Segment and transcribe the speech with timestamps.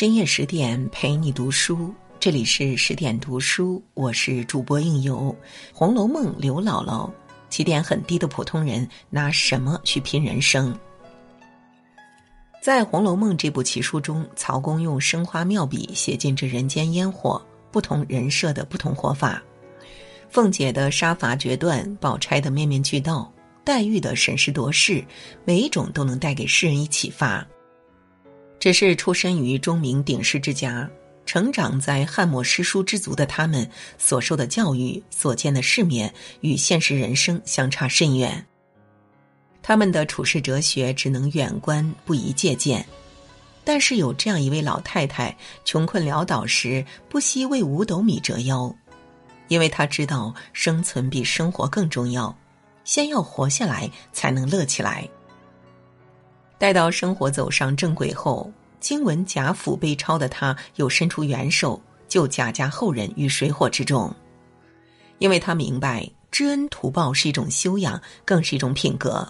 [0.00, 5.36] 深夜十点陪你读书，这里是十点读书，我是主播应由。
[5.76, 7.10] 《红楼梦》刘姥姥，
[7.50, 10.74] 起点很低的普通人拿什么去拼人生？
[12.62, 17.38] 在《红楼梦》这部奇书中，曹公用生花妙笔写尽这人间烟火，
[17.70, 19.42] 不同人设的不同活法。
[20.30, 23.30] 凤姐的杀伐决断，宝钗的面面俱到，
[23.62, 25.04] 黛玉的审时度势，
[25.44, 27.46] 每一种都能带给世人以启发。
[28.60, 30.88] 只是出身于钟鸣鼎食之家，
[31.24, 38.46] 成长在汉末诗书之族的他们，所受的教育、所见的世面，与现实人生相差甚远。
[39.62, 42.84] 他们的处世哲学只能远观，不宜借鉴。
[43.64, 48.74] 但是有这样一位老太太，穷困潦倒时，不惜为五斗米折腰，
[49.48, 52.36] 因为她知道生存比生活更重要，
[52.84, 55.08] 先要活下来，才能乐起来。
[56.60, 64.14] 待到生活走上正轨后，经闻贾府被抄的他，又伸出援手救贾家后人于水火之中。
[65.20, 69.26] 因为他明白知恩图报是一种修养，更是一种品格。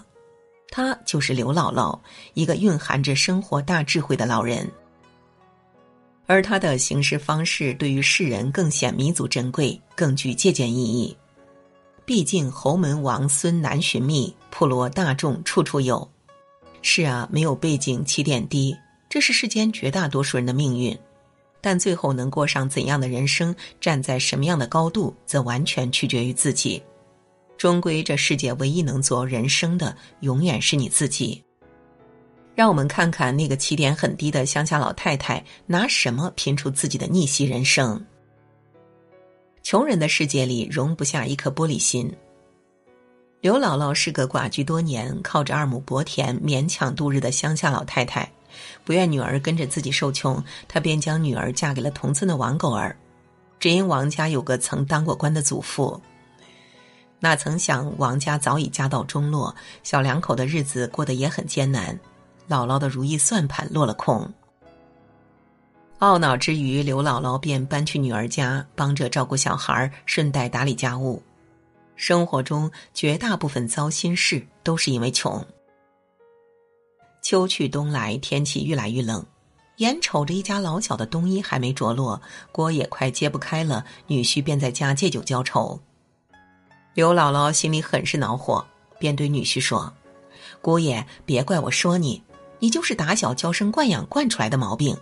[0.71, 1.97] 他就是刘姥姥，
[2.35, 4.69] 一个蕴含着生活大智慧的老人。
[6.27, 11.17] 而他的行事方式对于世人更显弥足珍贵，更具借鉴意义。
[12.05, 16.11] 毕竟侯门王孙难寻觅，普罗大众处处有。
[16.83, 18.77] 是啊，没有背景起点低，
[19.09, 20.97] 这是世间绝大多数人的命运。
[21.61, 26.83] 但最后能过上怎样的人生，站在什么样的高度，则完全取决于自己。
[27.59, 31.45] 终归，这世界唯一能做人生的，永远是你自己。
[32.55, 38.03] 让我们看看那个起点很低的乡下老太太，拿什么拼出自己的逆袭人生？
[39.63, 42.11] 穷人的世界里，容不下一颗玻璃心。
[43.41, 48.31] 刘姥姥是个寡居多年、靠着二亩薄田勉强度日的乡下老太太，
[48.85, 52.95] 不愿女儿跟着自己受穷，她便将女儿嫁给了同村的王狗儿。
[53.59, 55.99] 只因王家有个曾当过官的祖父，
[57.19, 61.99] 哪曾想王家早已家道中落，小两口的日子过得也很艰难，
[62.47, 64.31] 姥姥的如意算盘落了空。
[66.01, 71.23] 懊恼之余，刘姥姥便搬去女儿家，帮着照顾小孩，顺带打理家务。
[72.01, 75.45] 生活中绝大部分糟心事都是因为穷。
[77.21, 79.23] 秋去冬来，天气愈来愈冷，
[79.77, 82.19] 眼瞅着一家老小的冬衣还没着落，
[82.53, 85.79] 锅也快揭不开了，女婿便在家借酒浇愁。
[86.95, 88.67] 刘姥姥心里很是恼火，
[88.99, 89.93] 便对女婿说
[90.63, 92.23] ：“姑爷，别怪我说你，
[92.61, 94.97] 你就是打小娇生惯养惯出来的毛病，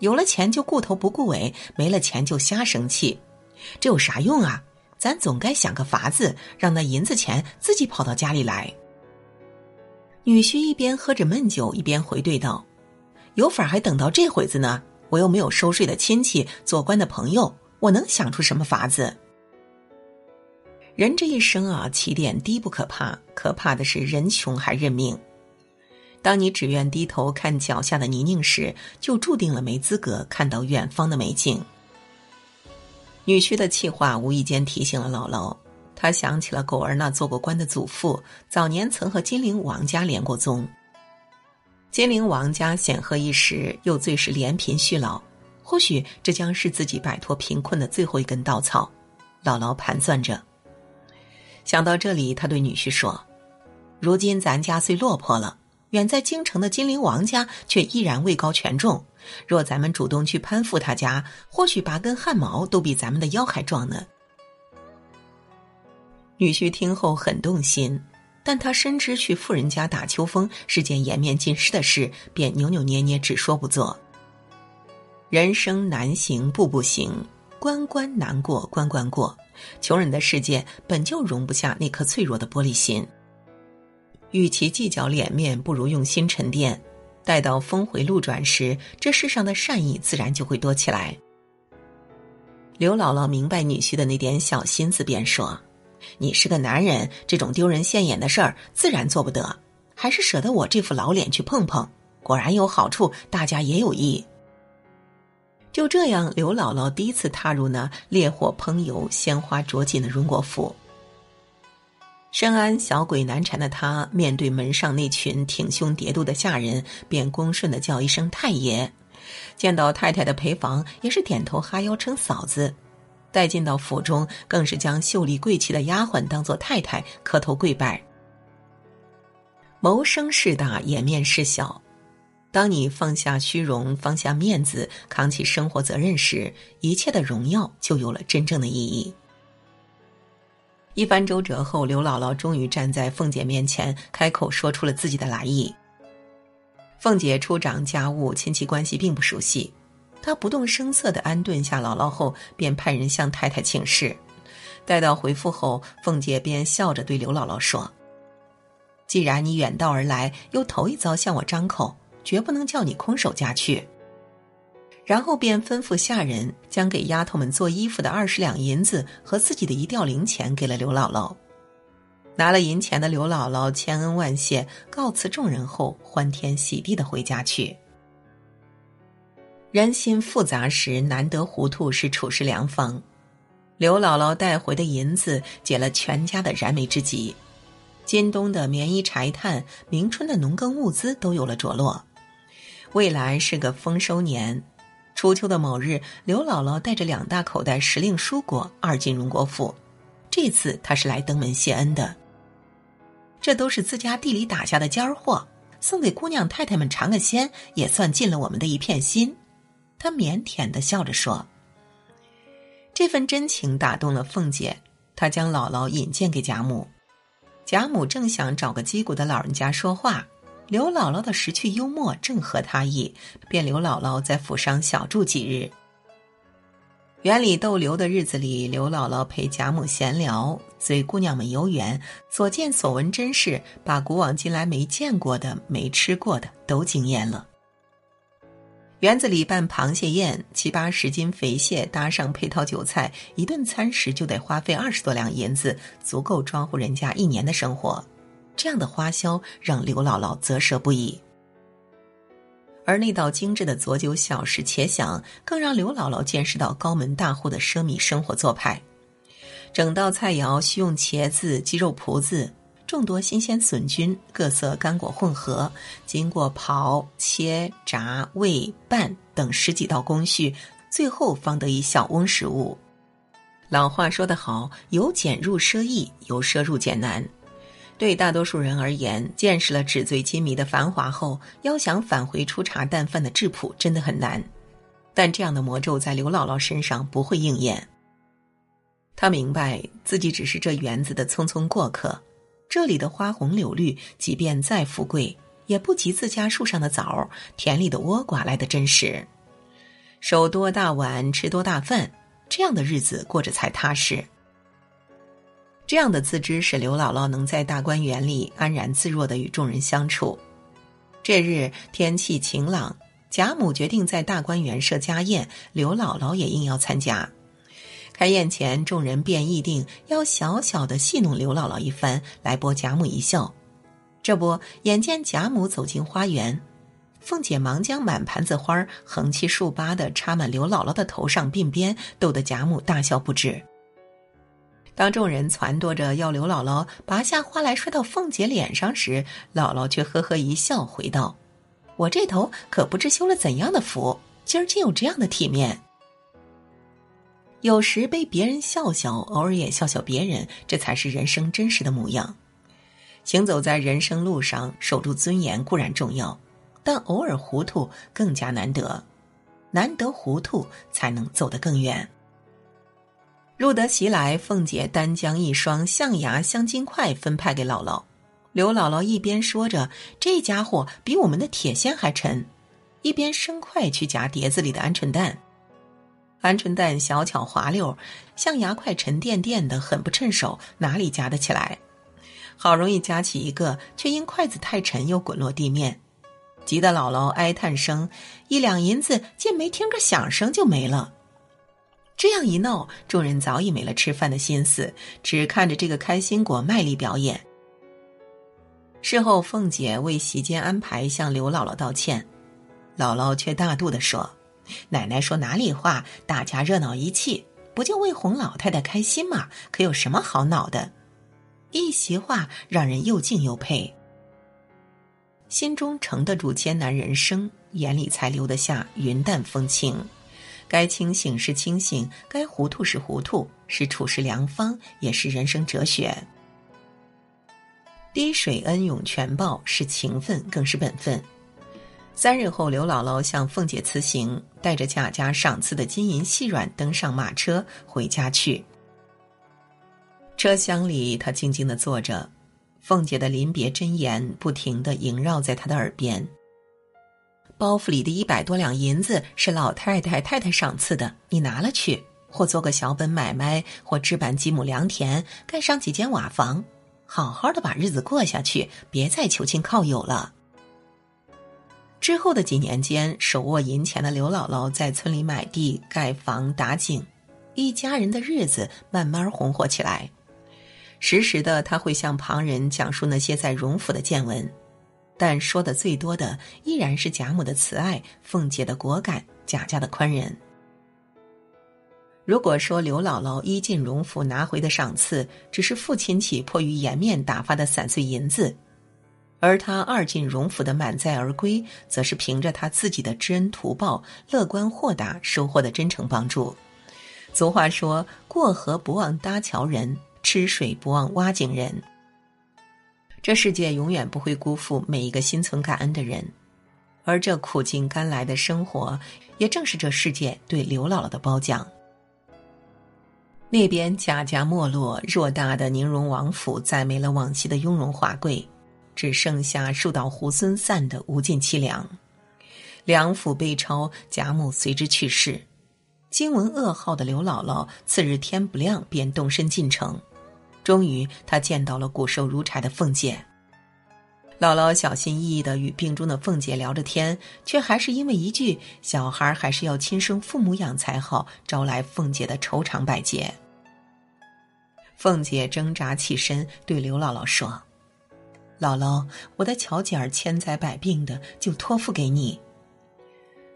[0.00, 3.18] 有了钱就顾头不顾尾，没了钱就瞎生气，
[3.80, 4.62] 这有啥用啊？”
[4.98, 8.72] 咱总该想个法子，让那银子钱自己跑到家里来。
[10.24, 12.64] 女婿一边喝着闷酒，一边回怼道
[13.34, 14.82] ：“有法还等到这会子呢？
[15.08, 19.16] 我又没有收税的亲戚，做官的朋友，我能想出什么法子？”
[20.96, 25.16] 人这一生啊，起点低不可怕，可怕的是人穷还认命。
[26.22, 31.62] 当你只愿低头看脚下的泥泞时，就注定了没资格看到远方的美景。
[33.26, 35.54] 女婿的气话无意间提醒了姥姥，
[35.96, 40.66] 她想起了狗儿那做过官的祖父，早年曾和金陵王家连过宗。
[41.90, 45.20] 金陵王家显赫一时，又最是连贫续老，
[45.62, 48.88] 或许这将是自己摆脱贫困的最后一根稻草。
[49.42, 50.40] 姥姥盘算着，
[51.64, 53.20] 想到这里，他对女婿说
[54.00, 55.58] ：“如今咱家虽落魄了。”
[55.90, 59.02] 远在京城的金陵王家却依然位高权重，
[59.46, 64.06] 若咱们主动去攀附他家，或许拔根汗毛都比咱们的腰还壮呢。
[66.38, 67.98] 女婿听后很动心，
[68.44, 73.98] 但他深知去富人家打秋风是件颜面尽失的事，便扭扭捏捏，只说不做。
[75.30, 77.12] 人生难行步步行，
[77.58, 79.36] 关关难过关关过，
[79.80, 83.06] 穷人的世界本就容不下那颗脆弱的玻璃心。
[84.32, 86.80] 与其计较脸面，不如用心沉淀。
[87.26, 91.14] 待到峰回路转时，这世上的善意自然就会多起来。
[92.78, 95.58] 刘姥姥明白女婿的那点小心思，便说
[96.18, 99.58] ：“你是个男人，这种丢人现眼的事儿自然做不得，
[99.92, 101.86] 还是舍得我这副老脸去碰碰。
[102.22, 104.24] 果然有好处，大家也有益。”
[105.72, 110.72] 就这样，刘姥姥第一次踏入那烈火烹油、鲜花着锦的荣国府。
[112.38, 118.86] 深谙小鬼难缠的他，面对门上那群挺胸叠肚的下人，便恭顺的叫一声太爷；
[119.56, 122.70] 见到太太的陪房，也是点头哈腰称嫂子；
[123.32, 127.98] 待进到府中，更是将秀丽贵气的丫鬟当做太太，磕头跪拜。
[129.80, 131.80] 谋生事大，颜面事小。
[132.50, 139.10] 当你放下虚荣，放下面子，扛起生活责任时，一切的荣耀就有了真正的意义。
[140.96, 145.72] 一番周折后，刘姥姥终于站在凤姐面前，开口说出了自己的来意。
[146.98, 149.70] 凤姐初掌家务，亲戚关系并不熟悉，
[150.22, 154.16] 她不动声色的安顿下姥姥后，便派人向太太请示。
[154.86, 157.92] 待到回复后，凤姐便笑着对刘姥姥说
[159.06, 161.94] ：“既然你远道而来，又头一遭向我张口。”
[162.24, 163.86] 绝不能叫你空手家去。
[165.06, 171.34] 然后便吩咐下人将给丫头们做衣服的二十两银子和自己的一吊零钱给了刘姥姥。
[172.34, 177.74] 拿了银钱的刘姥姥千恩万谢，告辞众人后，欢天喜地的回家去。
[179.70, 183.00] 人心复杂时，难得糊涂是处事良方。
[183.78, 187.34] 刘姥姥带回的银子解了全家的燃眉之急，
[188.04, 192.02] 今冬的棉衣柴炭，明春的农耕物资都有了着落。
[192.92, 194.62] 未来是个丰收年，
[195.16, 199.74] 初秋的某日，刘姥姥带着两大口袋时令蔬果二进荣国府。
[200.30, 202.14] 这次她是来登门谢恩的。
[203.40, 205.48] 这都是自家地里打下的尖儿货，
[205.80, 209.34] 送给姑娘太太们尝个鲜，也算尽了我们的一片心。
[209.98, 211.46] 她腼腆的笑着说
[212.92, 214.76] ：“这份真情打动了凤姐，
[215.16, 216.86] 她将姥姥引荐给贾母。
[217.64, 220.26] 贾母正想找个击鼓的老人家说话。”
[220.68, 223.14] 刘姥姥的识趣幽默正合他意，
[223.48, 225.70] 便刘姥姥在府上小住几日。
[227.22, 237.46] 园里逗留的日子里，刘姥姥陪贾母闲聊，随姑娘们游园，所见所闻真是把古往今来没见过的、没吃过的都惊艳了。
[239.00, 248.04] 园子里办螃蟹宴，七八十斤肥蟹搭上配套酒菜，一顿餐食就得花费二十多两银子，足够装户人家一年的生活。
[248.56, 251.20] 这样的花销让刘姥姥啧舌不已，
[252.86, 258.80] 而那道精致的佐酒小食且想，更让刘姥姥见识到高门大户的奢靡生活做派。
[259.72, 262.50] 整道菜肴需用茄子、鸡肉脯子、
[262.86, 265.70] 众多新鲜笋菌、各色干果混合，
[266.06, 270.54] 经过刨、切、炸、煨、拌等十几道工序，
[270.90, 272.78] 最后方得一小翁食物。
[273.68, 277.22] 老话说得好：“由俭入奢易，由奢入俭难。”
[277.98, 284.42] 对大多数人而言，见识了纸醉金迷的繁华后，要想返回粗茶淡饭的质朴，真的很难。
[285.14, 287.88] 但这样的魔咒在刘姥姥身上不会应验。
[289.16, 292.22] 她明白自己只是这园子的匆匆过客，
[292.68, 299.26] 这里的花红柳绿，即便再富贵，也不及自家树上的枣、田里的倭瓜来的真实。
[300.20, 302.12] 手多大碗，吃多大饭，
[302.50, 304.22] 这样的日子过着才踏实。
[305.86, 310.38] 这样的自知使刘姥姥能在大观园里安然自若的与众人相处。
[311.22, 312.96] 这日天气晴朗，
[313.30, 317.28] 贾母决定在大观园设家宴，刘姥姥也应邀参加。
[318.12, 323.52] 开宴前，众人便议定要小小的戏弄刘姥姥一番，来博贾母一笑。
[324.22, 326.60] 这不，眼见贾母走进花园，
[327.20, 333.62] 凤姐忙将满盘子花横七竖八的插满刘姥姥的头上鬓边，逗得贾母大笑不止。
[334.96, 339.22] 当众人撺掇着要刘姥姥拔下花来摔到凤姐脸上时，
[339.54, 341.36] 姥姥却呵呵一笑，回道
[341.96, 345.78] ：“我这头可不知修了怎样的福，今儿竟有这样的体面。
[347.60, 352.34] 有时被别人笑笑，偶尔也笑笑别人，这才是人生真实的模样。
[353.22, 356.38] 行走在人生路上，守住尊严固然重要，
[356.82, 359.04] 但偶尔糊涂更加难得，
[359.72, 362.08] 难得糊涂，才能走得更远。”
[363.56, 368.02] 入得席来，凤姐单将一双象牙镶金块分派给姥姥。
[368.52, 369.88] 刘姥姥一边说着
[370.20, 372.44] “这家伙比我们的铁锨还沉”，
[373.00, 375.38] 一边伸筷去夹碟子里的鹌鹑蛋。
[376.42, 377.96] 鹌鹑蛋小巧滑溜，
[378.36, 381.78] 象牙块沉甸甸的，很不趁手，哪里夹得起来？
[382.58, 386.00] 好容易夹起一个，却因筷子太沉又滚落地面，
[386.66, 388.08] 急得姥姥哀叹声
[388.48, 391.14] ：“一两银子，竟没听个响声就没了。”
[392.16, 394.92] 这样一闹，众人早已没了吃饭的心思，
[395.22, 397.38] 只看着这个开心果卖力表演。
[399.02, 402.26] 事后，凤姐为席间安排向刘姥姥道歉，
[402.96, 404.28] 姥姥却大度的说
[404.88, 406.04] ：“奶奶说哪里话？
[406.26, 407.44] 大家热闹一气，
[407.74, 409.48] 不就为哄老太太开心吗？
[409.70, 410.90] 可有什么好恼的？”
[411.70, 413.94] 一席话让人又敬又佩，
[415.48, 419.94] 心中承得住艰难人生，眼里才留得下云淡风轻。
[420.68, 426.16] 该清醒是清醒，该糊涂是糊涂，是处事良方，也是人生哲学。
[428.12, 431.22] 滴水恩涌泉报是情分，更是本分。
[432.14, 438.64] 三日后，刘姥姥向凤姐辞行，带着贾家赏赐的金银细软，登上马车回家去。
[440.38, 442.28] 车厢里，她静静的坐着，
[442.80, 446.26] 凤姐的临别真言不停的萦绕在她的耳边。
[447.58, 456.62] 包袱里的一百多两银子是老太太太太赏赐的，你拿了去，或做个小本买卖，或置办几亩良田，盖上几间瓦房，
[457.06, 460.32] 好好的把日子过下去，别再求亲靠友了。
[461.98, 467.04] 之后的几年间，手握银钱的刘姥姥在村里买地、盖房、打井，
[467.54, 470.08] 一家人的日子慢慢红火起来。
[471.00, 474.48] 时时的，他会向旁人讲述那些在荣府的见闻，
[475.16, 480.36] 但说的最多的依然是贾母的慈爱、凤姐的果敢、贾家的宽仁。
[482.24, 488.54] 如果说刘姥姥一进荣府拿回的赏赐只是父亲戚迫于颜面打发的散碎银子。
[489.38, 496.56] 而他二进荣府的满载而归，则是凭着他自己的知恩图报、乐观豁达收获的真诚帮助。
[497.34, 501.80] 俗话说：“过河不忘搭桥人，吃水不忘挖井人。”
[503.26, 506.24] 这世界永远不会辜负每一个心存感恩的人，
[507.02, 508.96] 而这苦尽甘来的生活，
[509.38, 511.66] 也正是这世界对刘姥姥的褒奖。
[513.50, 518.46] 那边贾家没落，偌大的宁荣王府再没了往昔的雍容华贵。
[518.94, 521.84] 只剩下树倒猢狲散的无尽凄凉。
[522.84, 525.44] 梁府被抄，贾母随之去世。
[526.10, 530.00] 惊闻噩耗的刘姥姥，次日天不亮便动身进城。
[530.66, 533.24] 终于，他见到了骨瘦如柴的凤姐。
[534.40, 543.32] 姥姥小心翼翼的与病中的凤姐聊着天，却还是因为一句“小孩还是要亲生父母养才好”，招来凤姐的愁肠百结。
[544.96, 547.62] 凤姐挣扎起身，对刘姥姥说。
[548.58, 549.06] 姥姥，
[549.36, 552.40] 我的巧姐儿千灾百病的，就托付给你。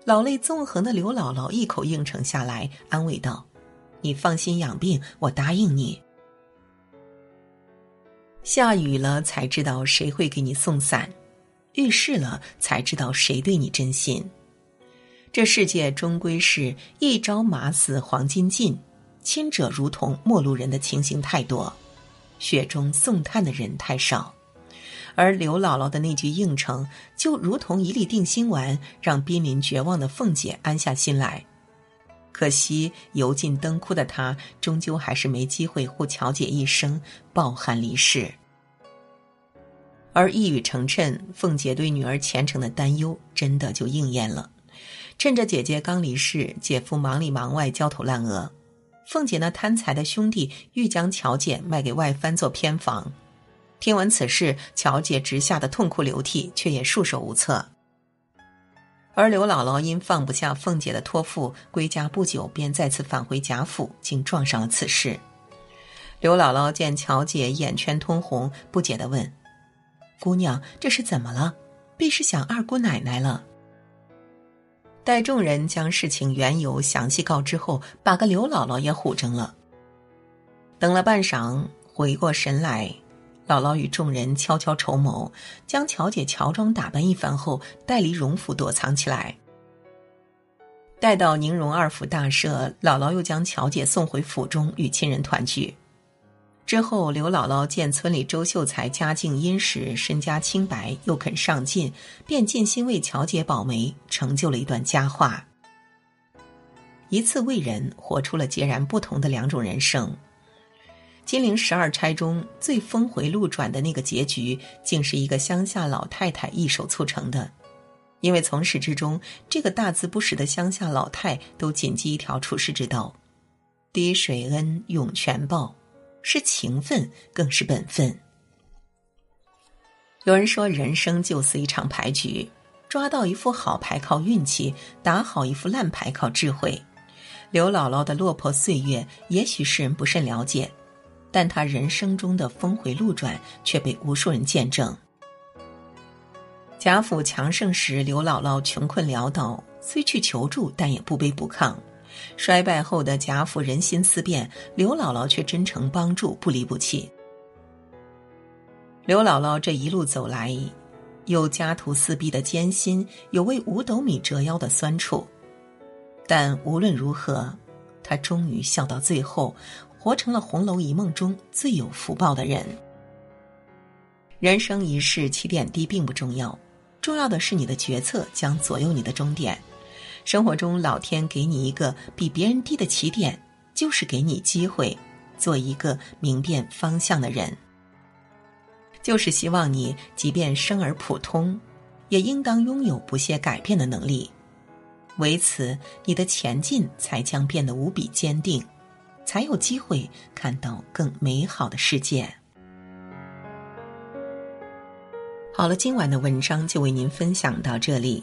[0.05, 3.45] 老泪纵横的刘姥姥一口应承下来，安慰道
[4.01, 6.01] ：“你放心养病，我答应你。”
[8.51, 11.09] 下雨了才知道谁会给你送伞，
[11.75, 14.29] 遇事了才知道谁对你真心。
[15.31, 18.77] 这世界终归是一朝马死黄金尽，
[19.23, 21.73] 亲者如同陌路人的情形太多，
[22.41, 24.35] 雪中送炭的人太少。
[25.15, 26.85] 而刘姥姥的那句应承，
[27.17, 31.47] 就如同一粒定心丸，让濒临绝望的凤姐安下心来。
[32.33, 37.01] 可惜油尽灯枯的她，终究还是没机会护巧姐一生，
[37.33, 38.29] 抱憾离世。
[40.13, 44.51] 而一语成谶，凤姐对女儿前程的担忧，真的就应验了。
[45.19, 48.51] 趁着姐姐刚离世，姐夫忙里忙外，焦头烂额。
[49.07, 53.13] 凤姐那贪财的兄弟，欲将乔姐卖给外藩做偏房。
[53.81, 57.67] 听闻此事，乔姐直吓得痛哭流涕，却也束手无策。
[59.15, 65.19] 而刘姥姥因放不下凤姐的托付，归家不久便再次返回贾府，竟撞上了此事。
[66.21, 69.31] 刘姥姥见乔姐眼圈通红，不解的问
[70.21, 71.55] ：“姑娘，这是怎么了？
[71.97, 73.45] 必是想二姑奶奶了。”
[75.03, 79.55] 待众人将事情缘由详细告知后，把个刘姥姥也唬怔了。
[80.79, 82.95] 等了半晌，回过神来。
[83.49, 85.33] 姥姥与众人悄悄筹谋，
[85.67, 89.37] 将乔姐乔装打扮一番后，带离荣府躲藏起来。
[91.01, 95.75] 待到宁荣二府大赦，姥姥又将乔姐送回府中与亲人团聚。
[96.71, 101.93] 之后，刘姥姥见村里周秀才家境殷实，身家清白，又肯上进，
[102.25, 105.45] 便尽心为乔姐保媒，成就了一段佳话。
[107.09, 110.17] 一次为人，活出了截然不同的两种人生。
[111.25, 117.51] 金陵十二钗中最峰回路转的那个结局，竟是一个乡下老太太一手促成的。
[118.21, 123.13] 因为从始至终，这个大字不识的乡下老太都谨记一条处世之道：
[123.93, 125.75] 滴水恩，涌泉报，
[126.23, 128.19] 是情分，更是本分。
[130.25, 132.51] 有人说，人生就似一场牌局，
[132.89, 136.83] 抓到一副好牌靠运气，打好一副烂牌靠智慧。
[137.51, 140.71] 刘姥姥的落魄岁月，也许世人不甚了解。
[141.33, 144.97] 但她人生中的峰回路转却被无数人见证。
[146.79, 151.75] 贾府强盛时，刘姥姥穷困潦倒，虽去求助，但也不卑不亢；
[152.37, 157.11] 衰败后的贾府人心思变，刘姥姥却真诚帮助，不离不弃。
[159.07, 160.57] 刘姥姥这一路走来，
[161.27, 165.27] 有家徒四壁的艰辛，有为五斗米折腰的酸楚，
[166.27, 167.53] 但无论如何，
[168.03, 169.55] 她终于笑到最后。
[170.03, 172.65] 活成了红楼一梦中最有福报的人。
[174.39, 176.59] 人生一世，起点低并不重要，
[177.03, 179.63] 重要的是你的决策将左右你的终点。
[180.31, 183.37] 生活中，老天给你一个比别人低的起点，
[183.75, 184.97] 就是给你机会
[185.37, 187.53] 做一个明辨方向的人。
[189.03, 191.61] 就是希望你，即便生而普通，
[192.11, 194.31] 也应当拥有不懈改变的能力。
[195.19, 198.65] 为此，你的前进才将变得无比坚定，
[199.27, 202.33] 才有机会看到更美好的世界。
[205.53, 208.23] 好了，今晚的文章就为您分享到这里。